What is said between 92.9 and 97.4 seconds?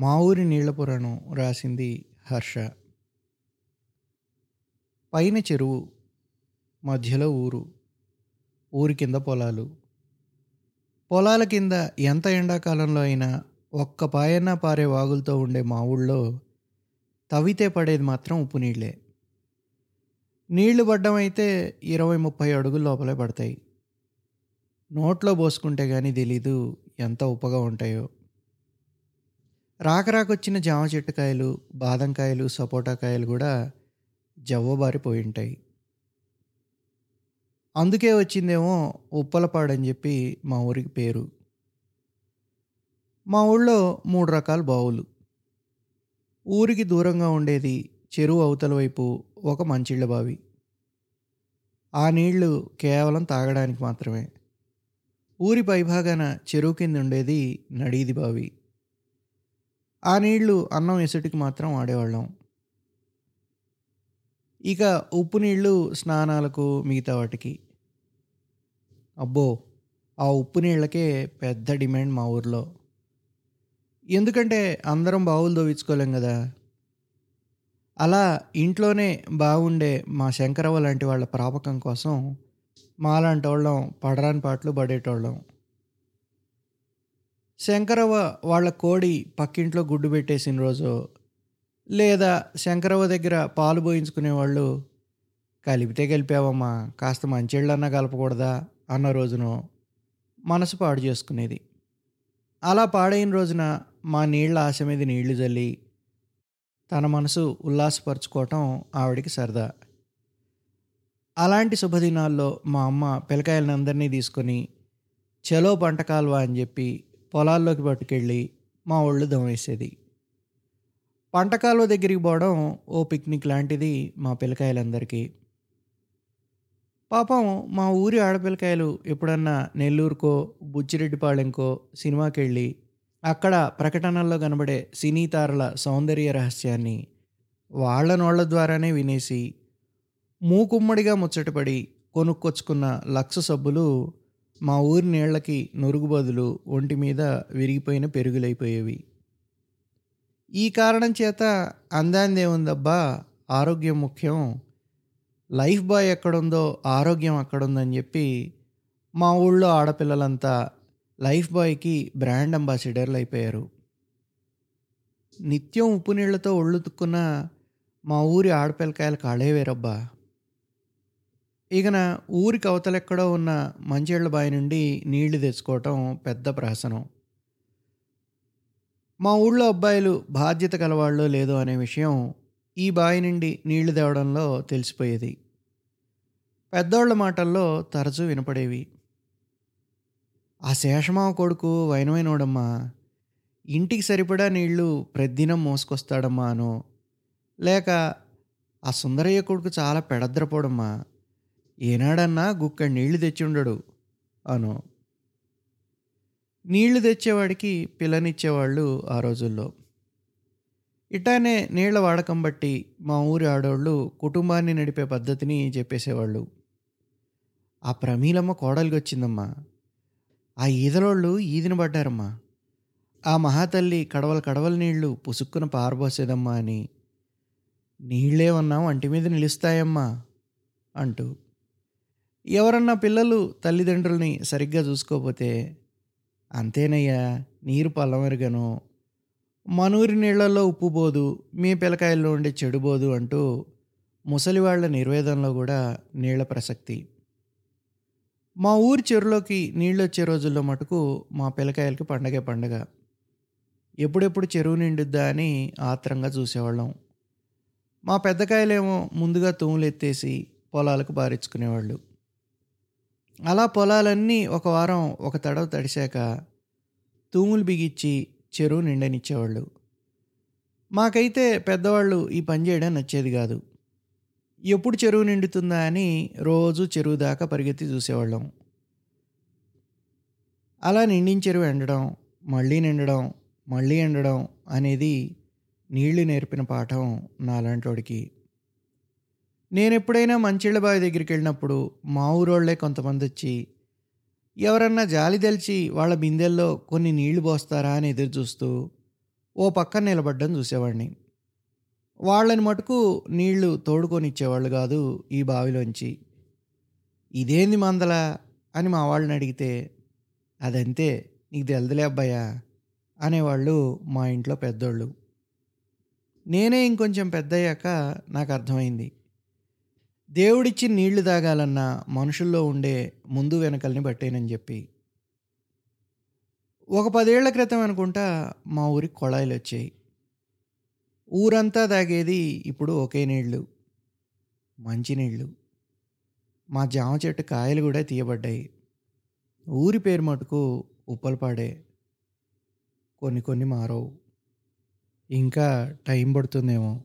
దగ్గర పాలు పోయించుకునే వాళ్ళు కలిపితే కలిపావమ్మా కాస్త